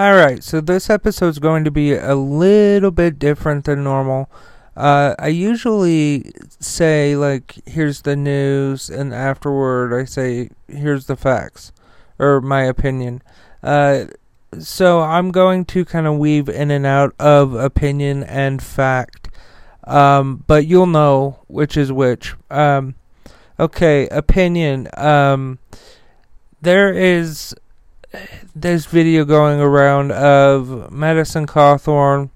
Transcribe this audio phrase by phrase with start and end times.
[0.00, 4.30] Alright, so this episode is going to be a little bit different than normal.
[4.74, 11.72] Uh, I usually say, like, here's the news, and afterward I say, here's the facts,
[12.18, 13.20] or my opinion.
[13.62, 14.06] Uh,
[14.58, 19.28] so I'm going to kind of weave in and out of opinion and fact,
[19.84, 22.34] um, but you'll know which is which.
[22.50, 22.94] Um,
[23.58, 24.88] okay, opinion.
[24.96, 25.58] Um,
[26.62, 27.54] there is
[28.54, 32.30] this video going around of Madison Cawthorn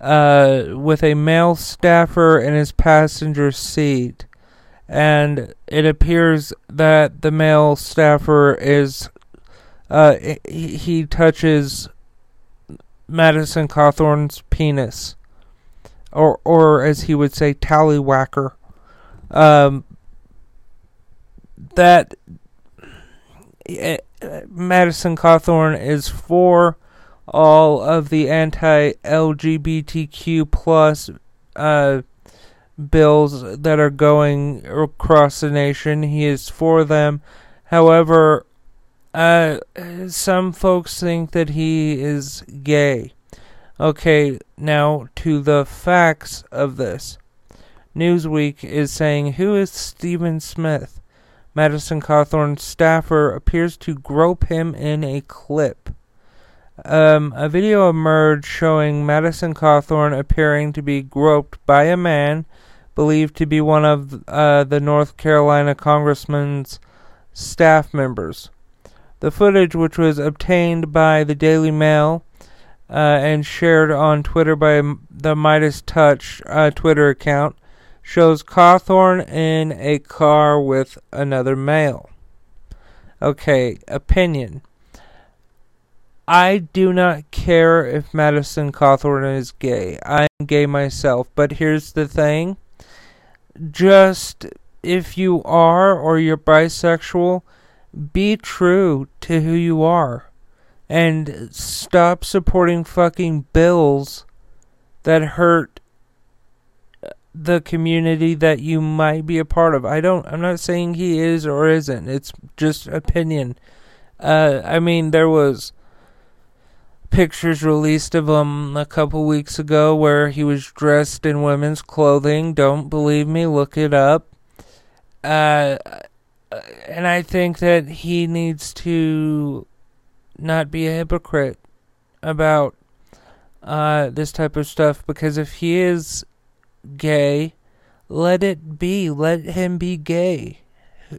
[0.00, 4.26] uh, with a male staffer in his passenger seat.
[4.88, 9.08] And it appears that the male staffer is,
[9.88, 10.16] uh,
[10.48, 11.88] he, he touches
[13.08, 15.16] Madison Cawthorn's penis.
[16.12, 18.52] Or, or as he would say, tallywhacker.
[19.30, 19.84] Um,
[21.74, 22.14] that
[23.68, 23.96] uh,
[24.48, 26.76] Madison Cawthorn is for
[27.26, 31.10] all of the anti-LGBTQ plus
[31.56, 32.02] uh,
[32.90, 36.02] bills that are going across the nation.
[36.02, 37.20] He is for them.
[37.64, 38.46] However,
[39.14, 39.58] uh,
[40.08, 43.12] some folks think that he is gay.
[43.78, 47.18] Okay, now to the facts of this.
[47.94, 51.01] Newsweek is saying, Who is Stephen Smith?
[51.54, 55.90] Madison Cawthorn's staffer appears to grope him in a clip.
[56.84, 62.46] Um, a video emerged showing Madison Cawthorn appearing to be groped by a man
[62.94, 66.80] believed to be one of uh, the North Carolina congressman's
[67.32, 68.50] staff members.
[69.20, 72.24] The footage, which was obtained by the Daily Mail
[72.90, 74.76] uh, and shared on Twitter by
[75.10, 77.56] the MeidasTouch uh, Twitter account,
[78.02, 82.10] shows Cawthorn in a car with another male.
[83.22, 84.62] Okay, opinion.
[86.26, 89.98] I do not care if Madison Cawthorn is gay.
[90.04, 92.56] I'm gay myself, but here's the thing.
[93.70, 94.46] Just
[94.82, 97.42] if you are or you're bisexual,
[98.12, 100.30] be true to who you are.
[100.88, 104.26] And stop supporting fucking bills
[105.04, 105.80] that hurt
[107.34, 109.84] the community that you might be a part of.
[109.84, 112.08] I don't I'm not saying he is or isn't.
[112.08, 113.56] It's just opinion.
[114.20, 115.72] Uh I mean there was
[117.10, 122.54] pictures released of him a couple weeks ago where he was dressed in women's clothing.
[122.54, 124.28] Don't believe me, look it up.
[125.24, 125.78] Uh
[126.86, 129.66] and I think that he needs to
[130.38, 131.58] not be a hypocrite
[132.22, 132.74] about
[133.62, 136.24] uh, this type of stuff because if he is
[136.96, 137.54] gay,
[138.08, 139.10] let it be.
[139.10, 140.60] Let him be gay.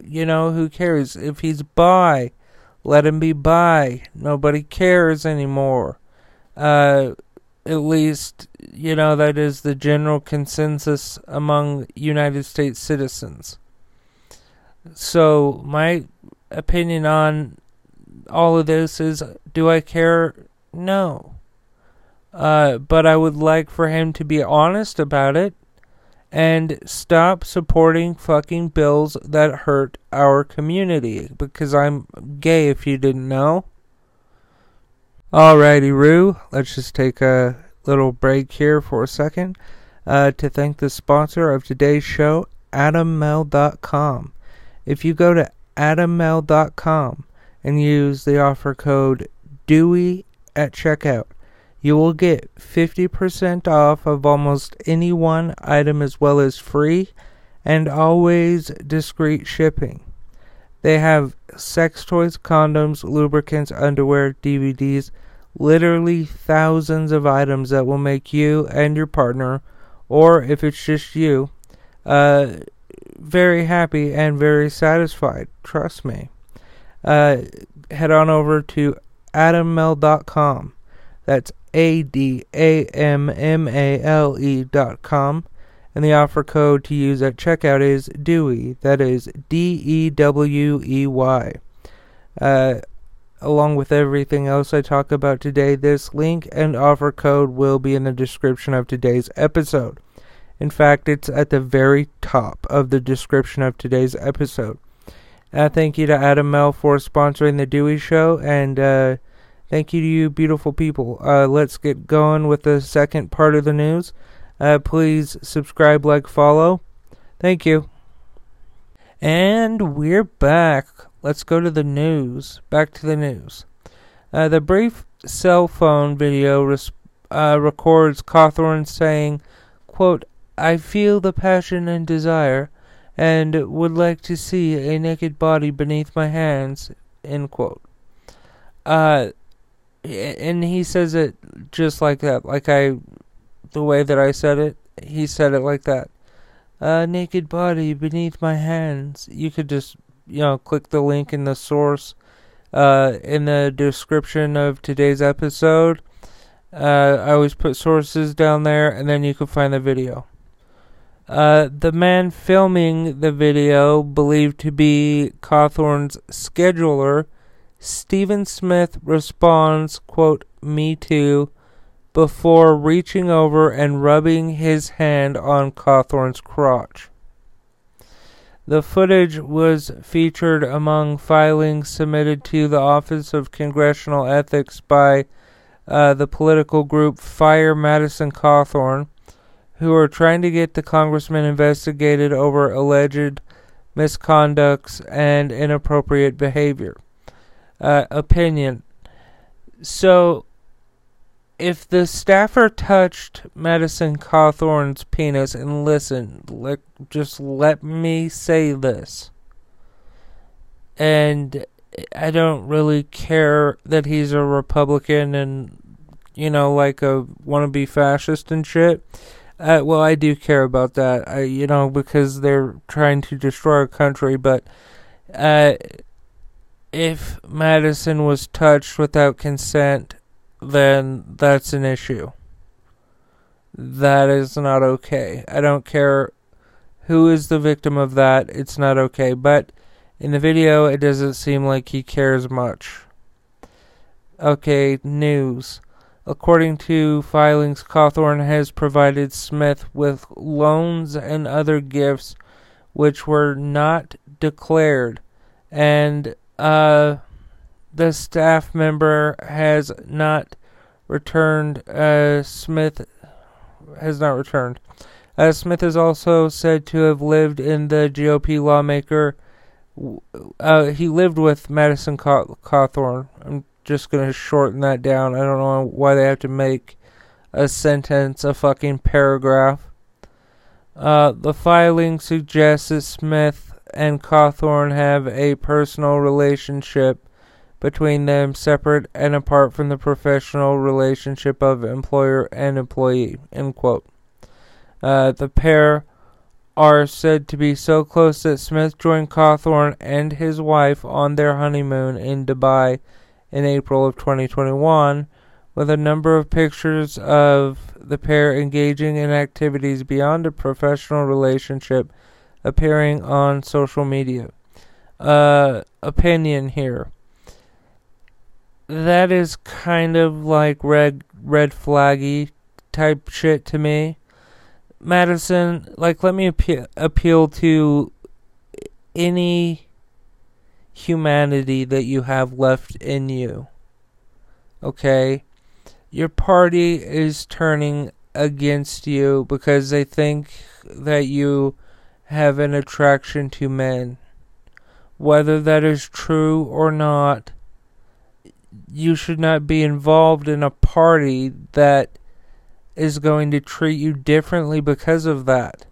[0.02, 1.16] You know, who cares?
[1.16, 2.32] If he's bi,
[2.82, 4.02] let him be bi.
[4.14, 5.98] Nobody cares anymore.
[6.56, 7.12] Uh,
[7.66, 13.58] at least, you know, that is the general consensus among United States citizens.
[14.92, 16.04] So, my
[16.50, 17.56] opinion on
[18.28, 19.22] all of this is
[19.52, 20.34] do I care?
[20.72, 21.33] No.
[22.34, 25.54] Uh, but I would like for him to be honest about it
[26.32, 32.08] and stop supporting fucking bills that hurt our community because I'm
[32.40, 33.66] gay if you didn't know.
[35.32, 39.56] Alrighty, Roo, let's just take a little break here for a second
[40.04, 44.32] uh, to thank the sponsor of today's show, AdamMale.com.
[44.84, 47.24] If you go to AdamMale.com
[47.62, 49.28] and use the offer code
[49.68, 50.24] DEWEY
[50.56, 51.26] at checkout,
[51.84, 57.10] you will get 50% off of almost any one item as well as free
[57.62, 60.00] and always discreet shipping.
[60.80, 65.10] They have sex toys, condoms, lubricants, underwear, DVDs,
[65.58, 69.60] literally thousands of items that will make you and your partner,
[70.08, 71.50] or if it's just you,
[72.06, 72.60] uh,
[73.18, 75.48] very happy and very satisfied.
[75.62, 76.30] Trust me.
[77.04, 77.42] Uh,
[77.90, 78.96] head on over to
[79.34, 80.72] adammale.com.
[81.26, 85.44] That's A D A M M A L E dot com.
[85.94, 88.78] And the offer code to use at checkout is DEWEY.
[88.80, 91.52] That is D E W E Y.
[92.40, 92.74] Uh,
[93.40, 97.94] along with everything else I talk about today, this link and offer code will be
[97.94, 99.98] in the description of today's episode.
[100.58, 104.78] In fact, it's at the very top of the description of today's episode.
[105.52, 109.16] Uh, thank you to Adam Male for sponsoring the Dewey Show, and uh,
[109.74, 111.18] thank you to you, beautiful people.
[111.20, 114.12] Uh, let's get going with the second part of the news.
[114.60, 116.80] Uh, please subscribe, like, follow.
[117.40, 117.90] Thank you.
[119.20, 120.86] And we're back.
[121.22, 122.60] Let's go to the news.
[122.70, 123.64] Back to the news.
[124.32, 126.92] Uh, the brief cell phone video res-
[127.32, 129.42] uh, records Cawthorn saying,
[129.88, 130.24] quote,
[130.56, 132.70] I feel the passion and desire
[133.16, 136.92] and would like to see a naked body beneath my hands.
[137.24, 137.82] End quote.
[138.86, 139.30] Uh,
[140.04, 141.34] and he says it
[141.72, 142.96] just like that, like I,
[143.72, 144.76] the way that I said it.
[145.02, 146.10] He said it like that.
[146.80, 149.28] A naked body beneath my hands.
[149.30, 149.96] You could just,
[150.26, 152.14] you know, click the link in the source,
[152.72, 156.02] uh, in the description of today's episode.
[156.72, 160.26] Uh, I always put sources down there, and then you can find the video.
[161.28, 167.26] Uh, the man filming the video, believed to be Cawthorn's scheduler,
[167.84, 171.50] Stephen Smith, responds, quote, Me too,
[172.14, 177.10] before reaching over and rubbing his hand on Cawthorn's crotch.
[178.66, 185.26] The footage was featured among filings submitted to the Office of Congressional Ethics by
[185.86, 189.08] uh, the political group Fire Madison Cawthorn
[189.74, 193.42] who are trying to get the congressman investigated over alleged
[193.94, 196.96] misconducts and inappropriate behavior.
[197.84, 198.82] Uh, opinion.
[199.82, 200.46] So,
[201.58, 209.30] if the staffer touched Madison Cawthorn's penis, and listen, let, just let me say this.
[210.96, 211.66] And
[212.16, 215.76] I don't really care that he's a Republican and,
[216.34, 219.04] you know, like a wannabe fascist and shit.
[219.58, 221.28] Uh, well, I do care about that.
[221.28, 224.36] I, you know, because they're trying to destroy our country.
[224.36, 224.64] But
[225.34, 225.74] uh,
[226.94, 230.14] if Madison was touched without consent,
[230.62, 232.30] then that's an issue.
[233.76, 235.44] That is not okay.
[235.48, 236.30] I don't care
[237.06, 238.48] who is the victim of that.
[238.48, 239.34] It's not okay.
[239.34, 239.72] But
[240.20, 243.00] in the video, it doesn't seem like he cares much.
[244.38, 245.80] Okay, news.
[246.26, 252.36] According to filings, Cawthorn has provided Smith with loans and other gifts
[252.92, 255.20] which were not declared,
[255.70, 257.16] and uh,
[257.92, 260.56] the staff member has not
[261.08, 261.88] returned.
[261.88, 263.06] Uh, Smith
[264.00, 264.80] has not returned.
[265.36, 269.36] Uh, Smith is also said to have lived in the GOP lawmaker.
[270.58, 273.28] Uh, he lived with Madison Cawthorn.
[273.42, 275.34] I'm just gonna shorten that down.
[275.34, 276.96] I don't know why they have to make
[277.52, 279.90] a sentence a fucking paragraph.
[280.96, 287.28] Uh, the filing suggests that Smith and Cawthorn have a personal relationship
[287.80, 293.36] between them separate and apart from the professional relationship of employer and employee.
[293.52, 294.06] End quote.
[295.02, 296.04] Uh, the pair
[296.76, 301.56] are said to be so close that Smith joined Cawthorn and his wife on their
[301.56, 302.98] honeymoon in Dubai
[303.52, 305.28] in April of 2021,
[305.74, 312.12] with a number of pictures of the pair engaging in activities beyond a professional relationship
[312.64, 314.50] appearing on social media.
[315.20, 317.10] Uh, opinion here.
[318.86, 322.50] That is kind of like red red flaggy
[322.92, 324.18] type shit to me.
[325.00, 328.10] Madison, like, let me appeal, appeal to
[329.14, 329.86] any
[330.94, 333.66] humanity that you have left in you.
[334.82, 335.44] Okay?
[336.10, 340.50] Your party is turning against you because they think
[340.84, 341.74] that you
[342.26, 344.18] have an attraction to men.
[345.16, 347.52] Whether that is true or not,
[348.90, 352.18] you should not be involved in a party that
[352.96, 355.86] is going to treat you differently because of that.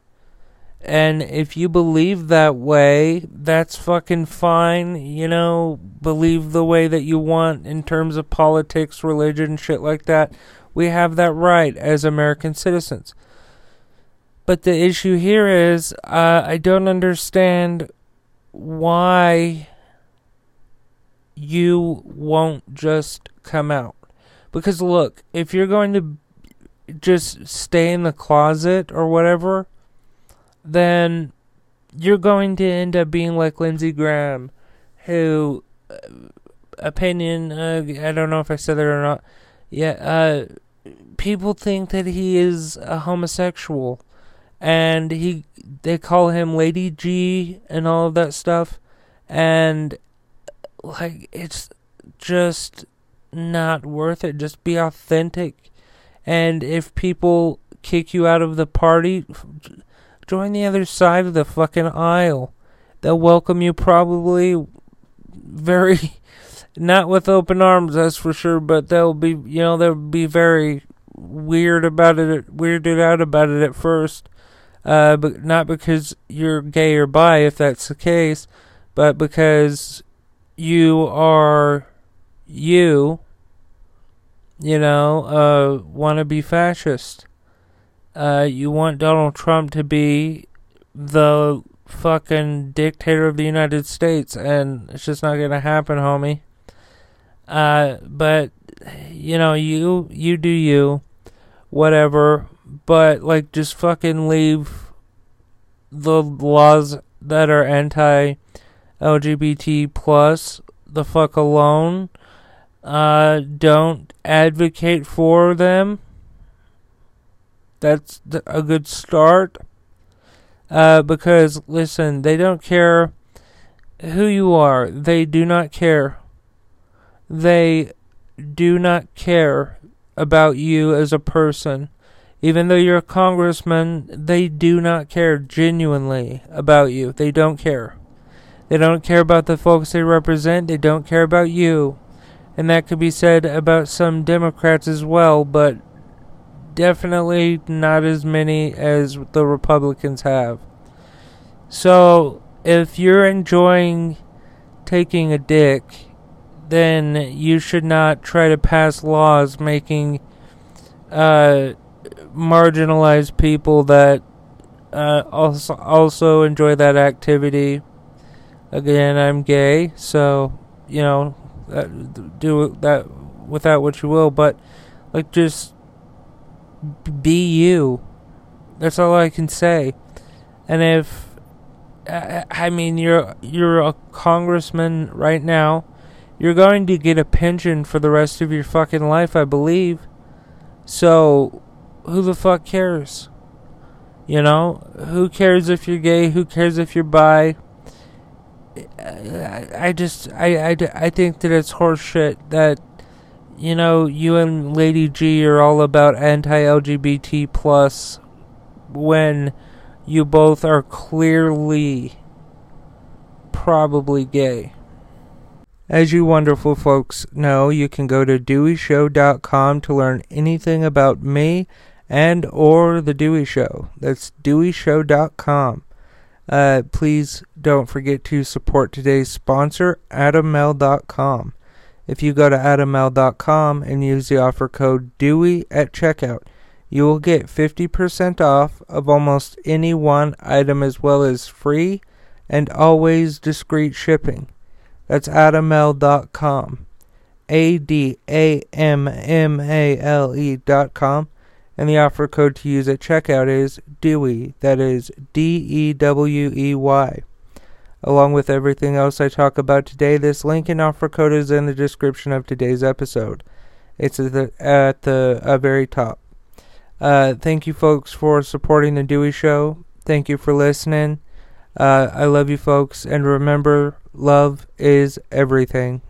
[0.81, 4.97] And if you believe that way, that's fucking fine.
[4.97, 10.07] You know, believe the way that you want in terms of politics, religion, shit like
[10.07, 10.33] that.
[10.75, 13.15] We have that right as American citizens.
[14.45, 17.91] But the issue here is, uh, I don't understand
[18.51, 19.69] why
[21.35, 23.97] you won't just come out.
[24.51, 26.17] Because look, if you're going to
[27.01, 29.67] just stay in the closet or whatever,
[30.65, 31.33] then
[31.97, 34.51] you're going to end up being like Lindsey Graham,
[35.05, 35.97] who uh,
[36.79, 39.23] opinion uh, I don't know if I said that or not.
[39.71, 44.01] Yeah, uh, people think that he is a homosexual,
[44.63, 45.45] and he
[45.83, 48.81] they call him Lady G and all of that stuff,
[49.29, 49.99] and
[50.83, 51.69] like it's
[52.19, 52.87] just
[53.31, 54.39] not worth it.
[54.39, 55.73] Just be authentic
[56.27, 59.25] and if people kick you out of the party,
[60.27, 62.53] join the other side of the fucking aisle.
[63.01, 64.65] They'll welcome you probably
[65.35, 65.99] very
[66.77, 70.85] not with open arms, that's for sure, but they'll be, you know, they'll be very
[71.15, 74.29] weird about it, weirded out about it at first.
[74.85, 78.47] Uh, but not because you're gay or bi, if that's the case,
[78.95, 80.03] but because
[80.57, 81.87] you are
[82.47, 83.21] you
[84.63, 87.27] you know, uh, want to be fascist.
[88.15, 90.47] Uh, you want Donald Trump to be
[90.95, 96.41] the fucking dictator of the United States, and it's just not gonna happen, homie.
[97.49, 98.51] Uh, but
[99.11, 101.03] you know, you you do you,
[101.71, 102.47] whatever.
[102.87, 104.93] But like, just fucking leave
[105.91, 108.35] the laws that are anti
[109.01, 112.09] LGBT plus the fuck alone
[112.83, 115.99] uh, don't advocate for them.
[117.81, 119.59] That's a good start.
[120.71, 123.13] Uh, because, listen, they don't care
[124.01, 124.91] who you are.
[124.91, 126.19] They do not care.
[127.29, 127.93] They
[128.55, 129.79] do not care
[130.17, 131.89] about you as a person.
[132.43, 137.13] Even though you're a congressman, they do not care genuinely about you.
[137.13, 137.97] They don't care.
[138.69, 140.67] They don't care about the folks they represent.
[140.67, 141.99] They don't care about you
[142.57, 145.79] and that could be said about some Democrats as well, but
[146.75, 150.61] definitely not as many as the Republicans have.
[151.69, 154.19] So, if you're enjoying
[154.85, 155.83] taking a dick,
[156.69, 160.21] then you should not try to pass laws making
[161.11, 161.73] uh,
[162.35, 164.23] marginalized people that
[164.93, 167.83] uh, also also enjoy that activity.
[168.71, 171.35] Again, I'm gay, so you know
[171.69, 173.07] that, do that
[173.47, 174.59] without what you will, but
[175.13, 175.75] like just
[177.21, 178.05] be you.
[178.79, 179.93] That's all I can say.
[180.69, 181.29] And if
[182.07, 185.85] I mean you're you're a congressman right now,
[186.39, 190.01] you're going to get a pension for the rest of your fucking life, I believe.
[190.85, 191.63] So
[192.05, 193.29] who the fuck cares?
[194.27, 194.75] You know,
[195.09, 196.31] who cares if you're gay?
[196.31, 197.57] Who cares if you're bi?
[198.99, 202.81] I just I, I, I think that it's horseshit that
[203.59, 208.19] you know you and Lady G are all about anti-LGBT plus
[208.89, 209.53] when
[210.07, 212.15] you both are clearly
[213.53, 214.73] probably gay.
[215.89, 221.67] As you wonderful folks know, you can go to deweyshow.com to learn anything about me
[222.13, 223.89] and or the Dewey Show.
[223.97, 225.83] That's deweyshow.com.
[226.47, 231.55] Uh, please don't forget to support today's sponsor, AdamMale.com.
[232.07, 236.43] If you go to AdamMale.com and use the offer code DEWEY at checkout,
[236.91, 242.03] you will get 50% off of almost any one item as well as free
[242.47, 244.49] and always discreet shipping.
[245.07, 246.87] That's AdamMale.com.
[247.49, 251.29] A D A M M A L E.com.
[251.77, 254.55] And the offer code to use at checkout is DEWEY.
[254.61, 257.23] That is D E W E Y.
[258.05, 261.67] Along with everything else I talk about today, this link and offer code is in
[261.67, 263.45] the description of today's episode.
[263.97, 266.19] It's at the, at the uh, very top.
[267.01, 269.85] Uh, thank you, folks, for supporting the Dewey Show.
[270.05, 271.21] Thank you for listening.
[271.77, 276.03] Uh, I love you, folks, and remember, love is everything.